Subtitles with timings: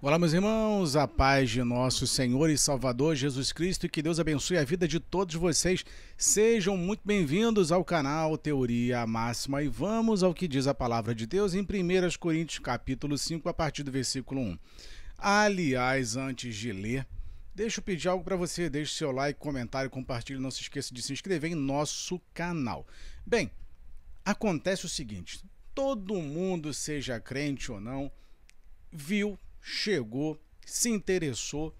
[0.00, 4.20] Olá, meus irmãos, a paz de nosso Senhor e Salvador Jesus Cristo e que Deus
[4.20, 5.84] abençoe a vida de todos vocês.
[6.16, 11.26] Sejam muito bem-vindos ao canal Teoria Máxima e vamos ao que diz a palavra de
[11.26, 14.58] Deus em 1 Coríntios capítulo 5, a partir do versículo 1.
[15.18, 17.04] Aliás, antes de ler,
[17.52, 21.02] deixa eu pedir algo para você, deixe seu like, comentário, compartilhe, não se esqueça de
[21.02, 22.86] se inscrever em nosso canal.
[23.26, 23.50] Bem,
[24.24, 25.44] acontece o seguinte,
[25.74, 28.12] todo mundo, seja crente ou não,
[28.92, 29.36] viu
[29.68, 31.76] chegou, se interessou,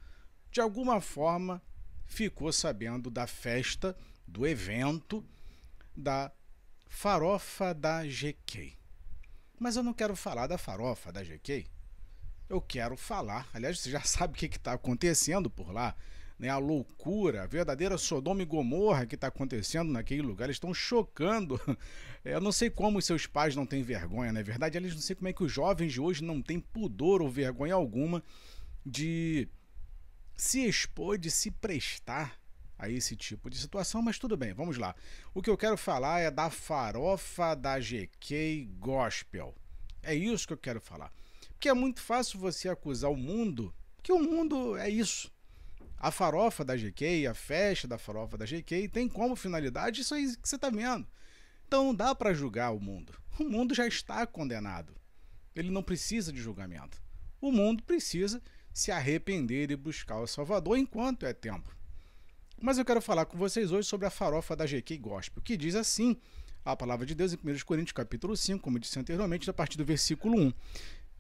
[0.51, 1.63] de alguma forma
[2.05, 3.97] ficou sabendo da festa,
[4.27, 5.25] do evento
[5.97, 6.31] da
[6.87, 8.77] farofa da GK.
[9.59, 11.67] Mas eu não quero falar da farofa da GK.
[12.49, 15.97] Eu quero falar, aliás, você já sabe o que está acontecendo por lá,
[16.39, 16.49] né?
[16.49, 20.45] A loucura, a verdadeira Sodoma e Gomorra que está acontecendo naquele lugar.
[20.45, 21.61] Eles estão chocando.
[22.25, 24.77] Eu não sei como os seus pais não têm vergonha, na é verdade.
[24.77, 27.75] Eles não sei como é que os jovens de hoje não têm pudor ou vergonha
[27.75, 28.23] alguma
[28.85, 29.49] de
[30.37, 32.39] se expor, de se prestar
[32.79, 34.95] a esse tipo de situação, mas tudo bem, vamos lá.
[35.35, 39.53] O que eu quero falar é da farofa da GK Gospel.
[40.01, 41.13] É isso que eu quero falar.
[41.51, 45.33] Porque é muito fácil você acusar o mundo, que o mundo é isso.
[45.99, 50.37] A farofa da GK, a festa da farofa da GK, tem como finalidade isso aí
[50.37, 51.07] que você está vendo.
[51.67, 53.13] Então não dá para julgar o mundo.
[53.39, 54.95] O mundo já está condenado.
[55.55, 57.03] Ele não precisa de julgamento.
[57.41, 58.41] O mundo precisa
[58.73, 61.77] se arrepender e buscar o Salvador enquanto é tempo.
[62.61, 65.75] Mas eu quero falar com vocês hoje sobre a farofa da GK Gospel, que diz
[65.75, 66.17] assim
[66.65, 69.85] a palavra de Deus em 1 Coríntios capítulo 5, como disse anteriormente, a partir do
[69.85, 70.53] versículo 1.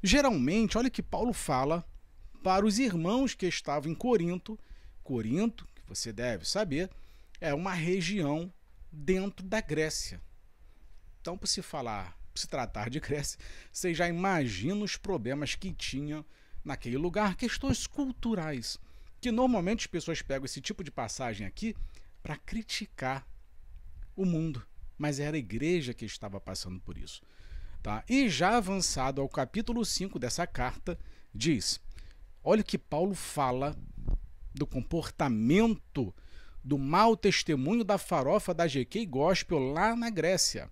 [0.02, 1.84] Geralmente, olha que Paulo fala
[2.42, 4.58] para os irmãos que estavam em Corinto.
[5.08, 6.90] Corinto, que você deve saber,
[7.40, 8.52] é uma região
[8.92, 10.20] dentro da Grécia.
[11.18, 13.38] Então, por se falar, por se tratar de Grécia,
[13.72, 16.22] você já imagina os problemas que tinha
[16.62, 18.76] naquele lugar, questões culturais,
[19.18, 21.74] que normalmente as pessoas pegam esse tipo de passagem aqui
[22.22, 23.26] para criticar
[24.14, 24.62] o mundo,
[24.98, 27.22] mas era a igreja que estava passando por isso.
[27.82, 28.04] Tá?
[28.06, 30.98] E já avançado ao capítulo 5 dessa carta,
[31.34, 31.80] diz:
[32.44, 33.74] Olha o que Paulo fala
[34.58, 36.14] do comportamento
[36.62, 40.70] do mau testemunho da farofa da GK Gospel lá na Grécia.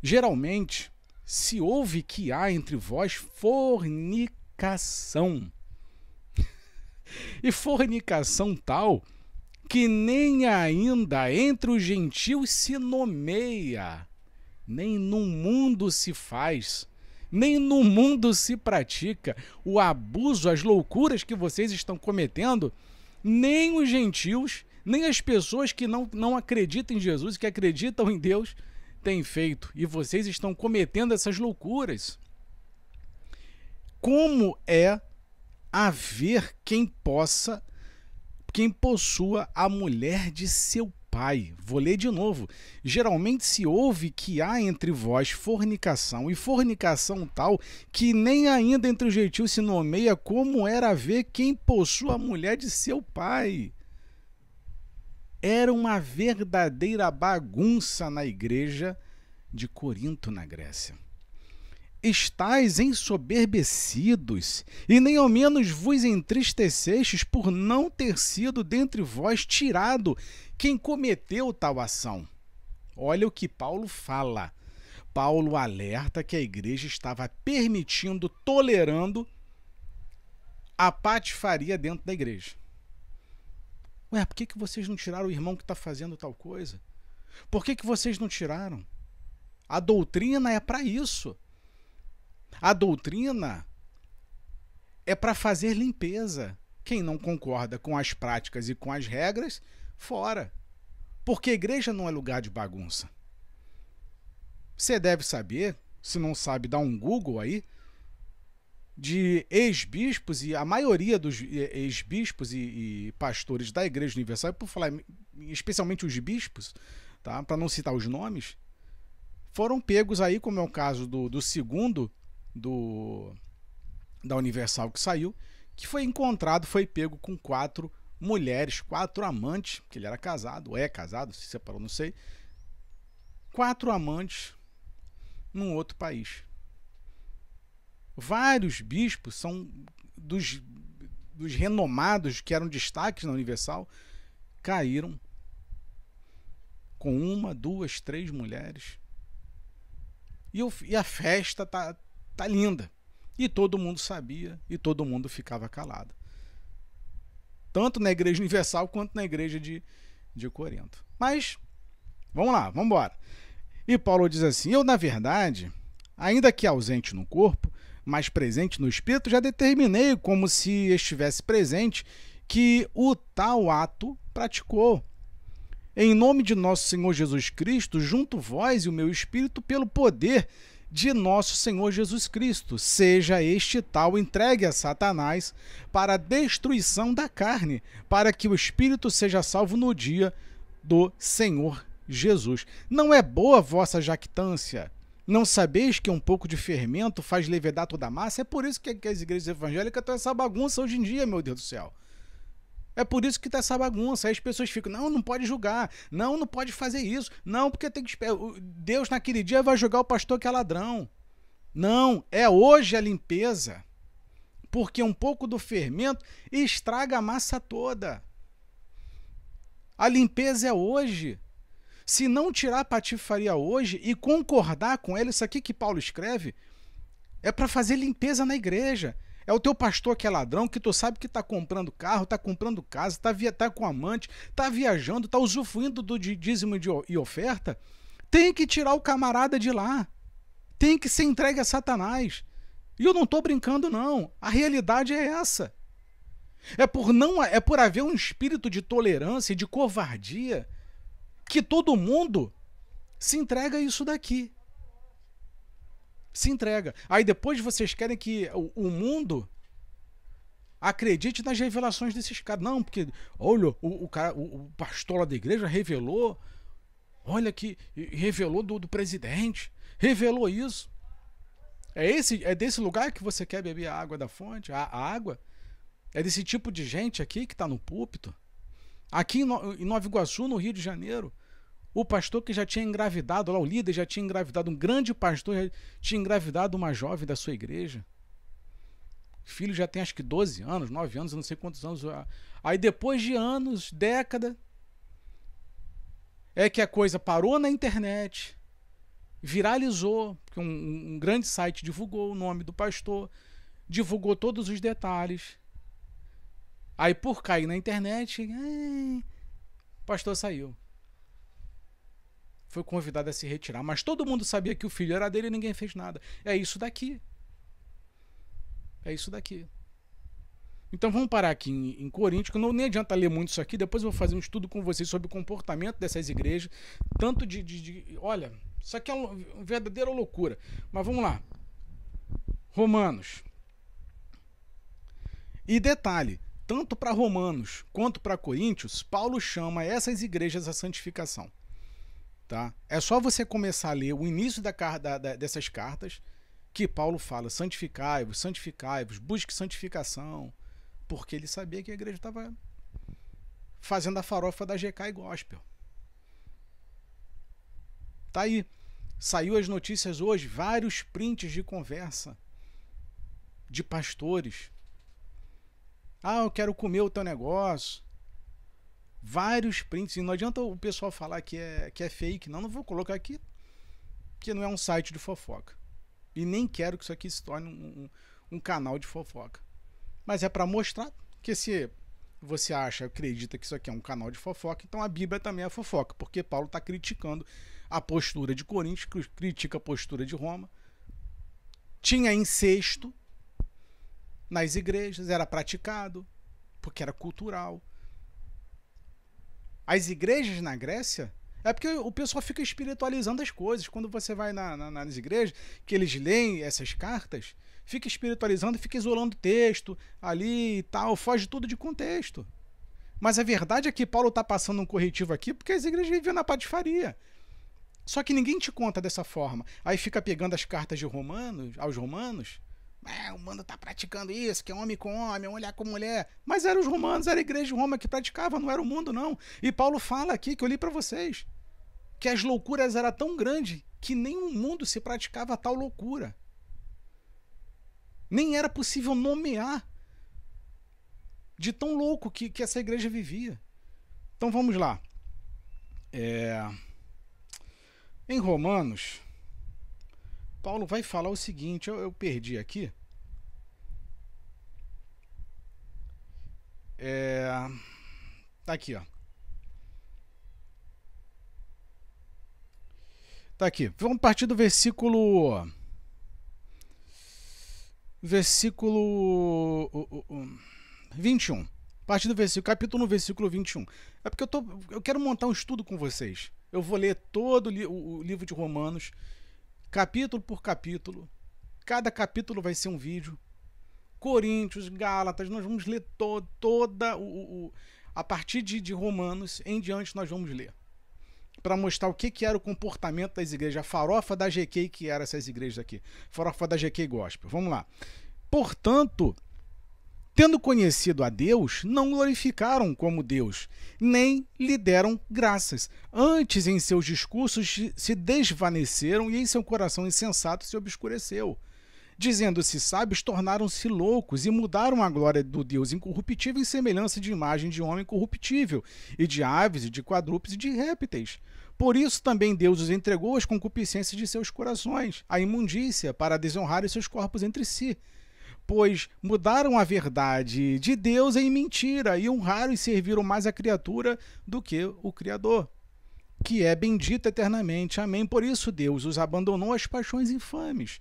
[0.00, 0.90] Geralmente,
[1.24, 4.32] se ouve que há entre vós fornicação.
[7.42, 9.02] e fornicação tal
[9.68, 14.06] que nem ainda entre os gentios se nomeia,
[14.66, 16.86] nem no mundo se faz
[17.32, 19.34] nem no mundo se pratica
[19.64, 22.70] o abuso, as loucuras que vocês estão cometendo,
[23.22, 28.18] nem os gentios, nem as pessoas que não, não acreditam em Jesus, que acreditam em
[28.18, 28.56] Deus,
[29.02, 29.70] têm feito.
[29.74, 32.18] E vocês estão cometendo essas loucuras.
[34.00, 35.00] Como é
[35.70, 37.62] haver quem possa,
[38.52, 41.52] quem possua a mulher de seu pai.
[41.62, 42.48] Vou ler de novo.
[42.82, 47.60] Geralmente se ouve que há entre vós fornicação, e fornicação tal
[47.92, 52.56] que nem ainda entre os gentios se nomeia como era ver quem possua a mulher
[52.56, 53.74] de seu pai.
[55.42, 58.96] Era uma verdadeira bagunça na igreja
[59.52, 61.01] de Corinto, na Grécia
[62.02, 70.16] estáis ensoberbecidos, e nem ao menos vos entristecestes por não ter sido dentre vós tirado
[70.58, 72.26] quem cometeu tal ação.
[72.96, 74.52] Olha o que Paulo fala.
[75.14, 79.26] Paulo alerta que a igreja estava permitindo, tolerando
[80.76, 82.52] a patifaria dentro da igreja.
[84.12, 86.80] Ué, por que, que vocês não tiraram o irmão que está fazendo tal coisa?
[87.50, 88.84] Por que, que vocês não tiraram?
[89.68, 91.36] A doutrina é para isso.
[92.60, 93.66] A doutrina
[95.04, 96.56] é para fazer limpeza.
[96.84, 99.62] Quem não concorda com as práticas e com as regras,
[99.96, 100.52] fora.
[101.24, 103.08] Porque a igreja não é lugar de bagunça.
[104.76, 107.64] Você deve saber, se não sabe, dá um Google aí,
[108.96, 114.92] de ex-bispos e a maioria dos ex-bispos e, e, pastores da Igreja Universal, por falar
[115.36, 116.74] especialmente os bispos,
[117.22, 117.42] tá?
[117.42, 118.56] para não citar os nomes,
[119.52, 122.10] foram pegos aí, como é o caso do, do segundo
[122.54, 123.34] do
[124.22, 125.34] da Universal que saiu,
[125.74, 130.78] que foi encontrado, foi pego com quatro mulheres, quatro amantes, que ele era casado, ou
[130.78, 132.14] é casado, se separou, não sei.
[133.52, 134.54] Quatro amantes
[135.52, 136.44] num outro país.
[138.16, 139.68] Vários bispos são
[140.16, 140.62] dos,
[141.34, 143.88] dos renomados que eram destaques na Universal,
[144.62, 145.18] caíram
[146.98, 149.00] com uma, duas, três mulheres.
[150.54, 151.96] E, eu, e a festa tá,
[152.36, 152.90] tá linda.
[153.38, 156.14] E todo mundo sabia e todo mundo ficava calado.
[157.72, 159.82] Tanto na Igreja Universal quanto na Igreja de,
[160.34, 161.04] de Corinto.
[161.18, 161.56] Mas,
[162.34, 163.16] vamos lá, vamos embora.
[163.88, 165.72] E Paulo diz assim: Eu, na verdade,
[166.16, 167.72] ainda que ausente no corpo,
[168.04, 172.04] mas presente no espírito, já determinei, como se estivesse presente,
[172.46, 175.02] que o tal ato praticou.
[175.94, 180.48] Em nome de nosso Senhor Jesus Cristo, junto vós e o meu espírito pelo poder
[180.92, 185.54] de nosso Senhor Jesus Cristo, seja este tal entregue a Satanás
[185.90, 190.34] para a destruição da carne, para que o espírito seja salvo no dia
[190.82, 192.66] do Senhor Jesus.
[192.90, 194.92] Não é boa vossa jactância.
[195.26, 198.42] Não sabeis que um pouco de fermento faz levedar toda a massa?
[198.42, 201.60] É por isso que as igrejas evangélicas estão essa bagunça hoje em dia, meu Deus
[201.60, 201.90] do céu.
[202.94, 204.28] É por isso que tá essa bagunça.
[204.28, 207.90] Aí as pessoas ficam, não, não pode julgar, não, não pode fazer isso, não, porque
[207.90, 208.36] tem que esperar.
[208.60, 211.08] Deus naquele dia vai julgar o pastor que é ladrão.
[211.74, 213.82] Não, é hoje a limpeza.
[214.70, 218.22] Porque um pouco do fermento estraga a massa toda.
[219.96, 221.38] A limpeza é hoje.
[222.04, 226.54] Se não tirar a patifaria hoje e concordar com ela, isso aqui que Paulo escreve,
[227.42, 229.16] é para fazer limpeza na igreja.
[229.46, 232.38] É o teu pastor que é ladrão, que tu sabe que está comprando carro, está
[232.38, 236.76] comprando casa, está via, tá com amante, está viajando, está usufruindo do dízimo
[237.08, 237.78] e oferta.
[238.30, 240.06] Tem que tirar o camarada de lá.
[240.78, 242.44] Tem que ser entregue a Satanás.
[242.98, 244.30] E eu não estou brincando, não.
[244.40, 245.74] A realidade é essa.
[246.78, 250.68] É por não é por haver um espírito de tolerância e de covardia
[251.48, 252.52] que todo mundo
[253.18, 254.52] se entrega a isso daqui
[256.32, 256.94] se entrega.
[257.08, 259.48] Aí depois vocês querem que o, mundo
[260.80, 262.64] acredite nas revelações desses caras.
[262.64, 263.08] Não, porque,
[263.38, 266.40] olha, o, o, cara, o, o pastor lá da igreja revelou,
[267.24, 270.90] olha que revelou do, do presidente, revelou isso.
[271.94, 274.98] É, esse, é desse lugar que você quer beber a água da fonte, a, a
[274.98, 275.38] água?
[276.14, 278.34] É desse tipo de gente aqui que está no púlpito?
[279.10, 281.32] Aqui em, no, em Nova Iguaçu, no Rio de Janeiro,
[281.94, 285.54] o pastor que já tinha engravidado, lá o líder já tinha engravidado, um grande pastor
[285.54, 288.04] já tinha engravidado uma jovem da sua igreja.
[289.44, 292.02] Filho já tem acho que 12 anos, 9 anos, não sei quantos anos.
[292.62, 294.56] Aí depois de anos, década,
[296.54, 298.56] é que a coisa parou na internet,
[299.42, 303.30] viralizou, porque um, um grande site divulgou o nome do pastor,
[303.86, 305.58] divulgou todos os detalhes.
[306.96, 308.48] Aí por cair na internet,
[310.00, 310.74] o pastor saiu
[312.72, 313.82] foi convidado a se retirar.
[313.82, 316.18] Mas todo mundo sabia que o filho era dele e ninguém fez nada.
[316.42, 317.20] É isso daqui.
[319.04, 319.68] É isso daqui.
[320.90, 323.76] Então vamos parar aqui em, em Coríntios, que não nem adianta ler muito isso aqui.
[323.76, 326.70] Depois eu vou fazer um estudo com vocês sobre o comportamento dessas igrejas.
[327.18, 327.62] Tanto de.
[327.62, 328.50] de, de olha,
[328.82, 330.58] isso aqui é uma verdadeira loucura.
[330.90, 331.42] Mas vamos lá.
[332.70, 333.44] Romanos.
[335.68, 341.52] E detalhe: tanto para Romanos quanto para Coríntios, Paulo chama essas igrejas à santificação.
[342.52, 342.74] Tá?
[342.86, 346.20] É só você começar a ler o início da, da, da dessas cartas
[346.70, 350.52] que Paulo fala: santificai-vos, santificai-vos, busque santificação,
[351.08, 352.52] porque ele sabia que a igreja estava
[353.80, 355.64] fazendo a farofa da GK e gospel.
[358.30, 358.66] Tá aí.
[359.18, 362.36] Saiu as notícias hoje, vários prints de conversa
[363.70, 364.70] de pastores.
[366.22, 368.02] Ah, eu quero comer o teu negócio
[369.22, 370.16] vários prints.
[370.16, 372.50] E não adianta o pessoal falar que é, que é fake.
[372.50, 373.40] Não, não vou colocar aqui,
[374.34, 375.74] porque não é um site de fofoca.
[376.34, 378.04] E nem quero que isso aqui se torne um,
[378.50, 379.60] um, um canal de fofoca.
[380.26, 381.12] Mas é para mostrar
[381.42, 381.88] que se
[382.40, 385.64] você acha, acredita que isso aqui é um canal de fofoca, então a Bíblia também
[385.64, 387.46] é fofoca, porque Paulo está criticando
[387.88, 390.68] a postura de Coríntios, critica a postura de Roma.
[392.00, 393.14] Tinha incesto
[394.50, 396.26] nas igrejas, era praticado,
[396.80, 397.80] porque era cultural.
[399.86, 401.32] As igrejas na Grécia
[401.64, 403.88] é porque o pessoal fica espiritualizando as coisas.
[403.88, 405.54] Quando você vai na, na, nas igrejas,
[405.86, 411.66] que eles leem essas cartas, fica espiritualizando, fica isolando texto ali e tal, foge tudo
[411.66, 412.46] de contexto.
[413.20, 416.34] Mas a verdade é que Paulo está passando um corretivo aqui porque as igrejas viviam
[416.34, 417.16] na patifaria.
[418.04, 419.64] Só que ninguém te conta dessa forma.
[419.84, 422.60] Aí fica pegando as cartas de Romanos, aos romanos,
[423.04, 426.28] é, o mundo está praticando isso, que é homem com homem, mulher com mulher.
[426.44, 429.12] Mas eram os romanos, era a igreja de Roma que praticava, não era o mundo,
[429.12, 429.36] não.
[429.60, 431.46] E Paulo fala aqui, que eu li para vocês,
[432.20, 436.36] que as loucuras eram tão grandes que nem o mundo se praticava tal loucura.
[438.30, 439.86] Nem era possível nomear
[441.58, 443.60] de tão louco que, que essa igreja vivia.
[444.36, 445.00] Então vamos lá.
[446.12, 446.68] É...
[448.28, 449.20] Em Romanos,
[450.62, 452.90] Paulo vai falar o seguinte: eu, eu perdi aqui.
[456.96, 457.50] É,
[458.64, 459.02] tá aqui, ó.
[463.58, 463.92] Tá aqui.
[463.98, 465.68] Vamos partir do versículo.
[468.22, 469.90] Versículo.
[471.14, 471.60] 21.
[471.62, 471.66] A
[472.06, 473.84] partir do versículo, capítulo no versículo 21.
[474.24, 476.52] É porque eu, tô, eu quero montar um estudo com vocês.
[476.70, 479.12] Eu vou ler todo o, livro de Romanos
[479.92, 481.28] capítulo por capítulo.
[481.84, 483.38] Cada capítulo vai ser um vídeo.
[484.18, 487.72] Coríntios, Gálatas, nós vamos ler to, toda o, o,
[488.14, 490.72] a partir de, de Romanos em diante nós vamos ler
[491.62, 495.08] para mostrar o que, que era o comportamento das igrejas, a farofa da GK que
[495.08, 497.50] era essas igrejas aqui, farofa da GK Gospel.
[497.50, 497.86] Vamos lá.
[498.50, 499.36] Portanto,
[500.34, 503.68] tendo conhecido a Deus, não glorificaram como Deus,
[504.00, 505.90] nem lhe deram graças.
[506.12, 511.58] Antes, em seus discursos, se desvaneceram e em seu coração insensato se obscureceu.
[512.16, 517.68] Dizendo-se sábios, tornaram-se loucos e mudaram a glória do Deus incorruptível em semelhança de imagem
[517.68, 518.84] de homem corruptível,
[519.18, 521.40] e de aves, e de quadrúpedes, e de répteis.
[521.76, 526.88] Por isso também Deus os entregou às concupiscências de seus corações, à imundícia, para desonrarem
[526.88, 527.96] seus corpos entre si.
[528.66, 534.18] Pois mudaram a verdade de Deus em mentira e honraram e serviram mais a criatura
[534.46, 535.68] do que o Criador,
[536.44, 538.00] que é bendito eternamente.
[538.00, 538.26] Amém.
[538.26, 541.00] Por isso Deus os abandonou às paixões infames,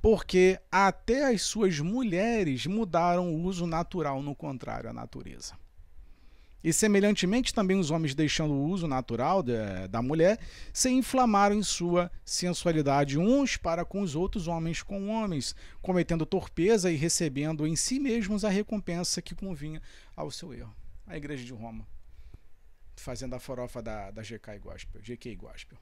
[0.00, 5.54] porque até as suas mulheres mudaram o uso natural no contrário à natureza.
[6.62, 9.52] E semelhantemente também os homens deixando o uso natural de,
[9.90, 10.38] da mulher
[10.72, 16.90] se inflamaram em sua sensualidade uns para com os outros homens com homens, cometendo torpeza
[16.90, 19.82] e recebendo em si mesmos a recompensa que convinha
[20.14, 20.74] ao seu erro.
[21.06, 21.86] A igreja de Roma,
[22.94, 25.78] fazendo a farofa da, da GK Gospel, GK Gospel.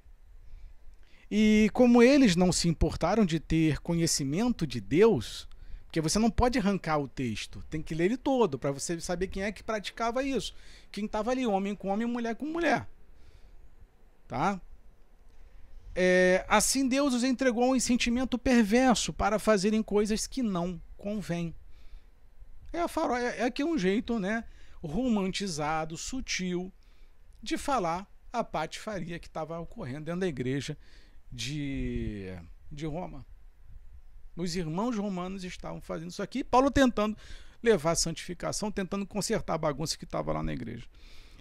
[1.31, 5.47] E como eles não se importaram de ter conhecimento de Deus,
[5.91, 9.27] porque você não pode arrancar o texto, tem que ler ele todo para você saber
[9.27, 10.55] quem é que praticava isso.
[10.93, 12.89] Quem estava ali, homem com homem, mulher com mulher.
[14.29, 14.61] Tá?
[15.93, 21.53] É, assim Deus os entregou um sentimento perverso para fazerem coisas que não convêm.
[22.73, 24.45] É, a faro, é, é aqui um jeito né,
[24.81, 26.73] romantizado, sutil,
[27.43, 30.79] de falar a patifaria que estava ocorrendo dentro da igreja
[31.33, 32.29] de,
[32.71, 33.27] de Roma.
[34.41, 37.15] Os irmãos romanos estavam fazendo isso aqui, Paulo tentando
[37.63, 40.87] levar a santificação, tentando consertar a bagunça que estava lá na igreja.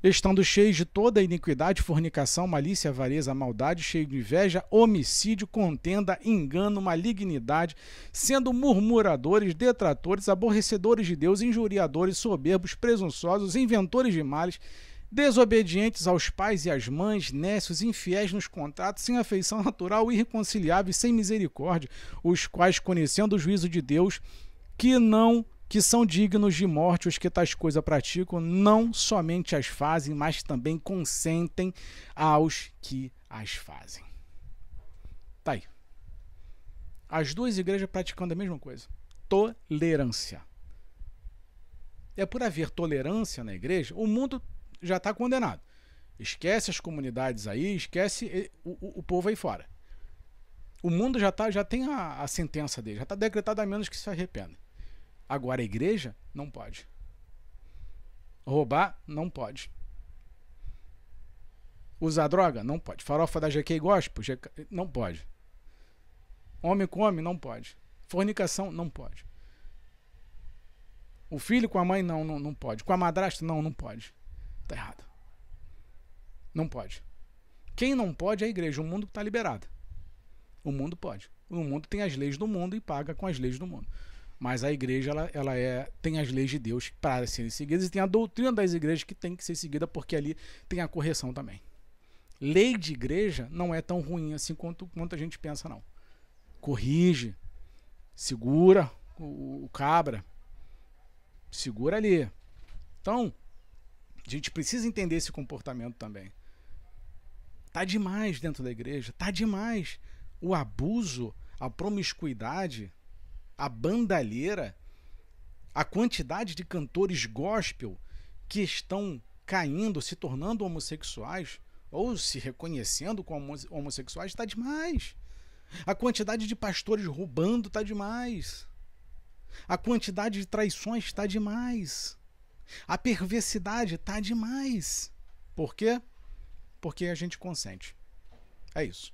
[0.03, 6.81] Estando cheios de toda iniquidade, fornicação, malícia, avareza, maldade, cheio de inveja, homicídio, contenda, engano,
[6.81, 7.75] malignidade,
[8.11, 14.59] sendo murmuradores, detratores, aborrecedores de Deus, injuriadores, soberbos, presunçosos, inventores de males,
[15.11, 21.11] desobedientes aos pais e às mães, nécios, infiéis nos contratos, sem afeição natural, irreconciliáveis, sem
[21.11, 21.89] misericórdia,
[22.23, 24.21] os quais, conhecendo o juízo de Deus,
[24.77, 29.67] que não que são dignos de morte os que tais coisas praticam, não somente as
[29.67, 31.71] fazem, mas também consentem
[32.15, 34.03] aos que as fazem.
[35.43, 35.63] Tá aí.
[37.07, 38.87] As duas igrejas praticando a mesma coisa.
[39.27, 40.41] Tolerância.
[42.17, 44.41] É por haver tolerância na igreja, o mundo
[44.81, 45.61] já está condenado.
[46.19, 49.65] Esquece as comunidades aí, esquece o, o, o, povo aí fora.
[50.83, 53.87] O mundo já, tá, já tem a, a sentença dele, já está decretado a menos
[53.87, 54.57] que se arrependa.
[55.27, 56.87] Agora a igreja não pode.
[58.45, 59.71] Roubar não pode.
[61.99, 63.03] Usar droga não pode.
[63.03, 65.27] Farofa da GK Gospel GK, não pode.
[66.61, 67.77] Homem com homem não pode.
[68.07, 69.25] Fornicação não pode.
[71.29, 72.83] O filho com a mãe não, não, não pode.
[72.83, 74.13] Com a madrasta não, não pode.
[74.69, 75.03] Tá errado.
[76.53, 77.03] Não pode.
[77.75, 78.79] Quem não pode é a igreja.
[78.79, 79.67] O mundo está liberado.
[80.63, 81.29] O mundo pode.
[81.49, 83.87] O mundo tem as leis do mundo e paga com as leis do mundo.
[84.37, 87.89] Mas a igreja ela, ela é, tem as leis de Deus para serem seguidas e
[87.89, 91.33] tem a doutrina das igrejas que tem que ser seguida porque ali tem a correção
[91.33, 91.61] também.
[92.39, 95.83] Lei de igreja não é tão ruim assim quanto, quanto a gente pensa, não.
[96.61, 97.35] Corrige,
[98.15, 100.23] segura o, o cabra,
[101.51, 102.29] segura ali.
[103.01, 103.33] Então,
[104.35, 106.31] a gente precisa entender esse comportamento também.
[107.71, 109.99] Tá demais dentro da igreja, tá demais.
[110.41, 112.93] O abuso, a promiscuidade,
[113.57, 114.75] a bandalheira,
[115.73, 117.99] a quantidade de cantores gospel
[118.47, 121.59] que estão caindo, se tornando homossexuais
[121.91, 125.15] ou se reconhecendo como homossexuais está demais.
[125.85, 128.67] A quantidade de pastores roubando está demais.
[129.67, 132.17] A quantidade de traições está demais.
[132.87, 135.11] A perversidade tá demais.
[135.55, 136.01] Por quê?
[136.79, 137.95] Porque a gente consente.
[138.73, 139.13] É isso.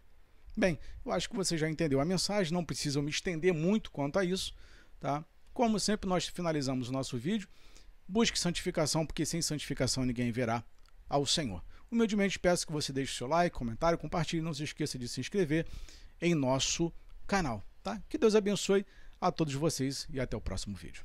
[0.58, 4.20] Bem, eu acho que você já entendeu a mensagem, não precisa me estender muito quanto
[4.20, 4.56] a isso,
[5.00, 5.26] tá?
[5.54, 7.50] Como sempre, nós finalizamos o nosso vídeo
[8.08, 10.64] Busque santificação, porque sem santificação ninguém verá
[11.10, 11.64] ao Senhor.
[11.92, 14.42] Humildemente peço que você deixe seu like, comentário, compartilhe.
[14.42, 15.66] Não se esqueça de se inscrever
[16.22, 16.94] em nosso
[17.26, 17.66] canal.
[17.82, 18.02] Tá?
[18.08, 18.86] Que Deus abençoe
[19.20, 21.04] a todos vocês e até o próximo vídeo.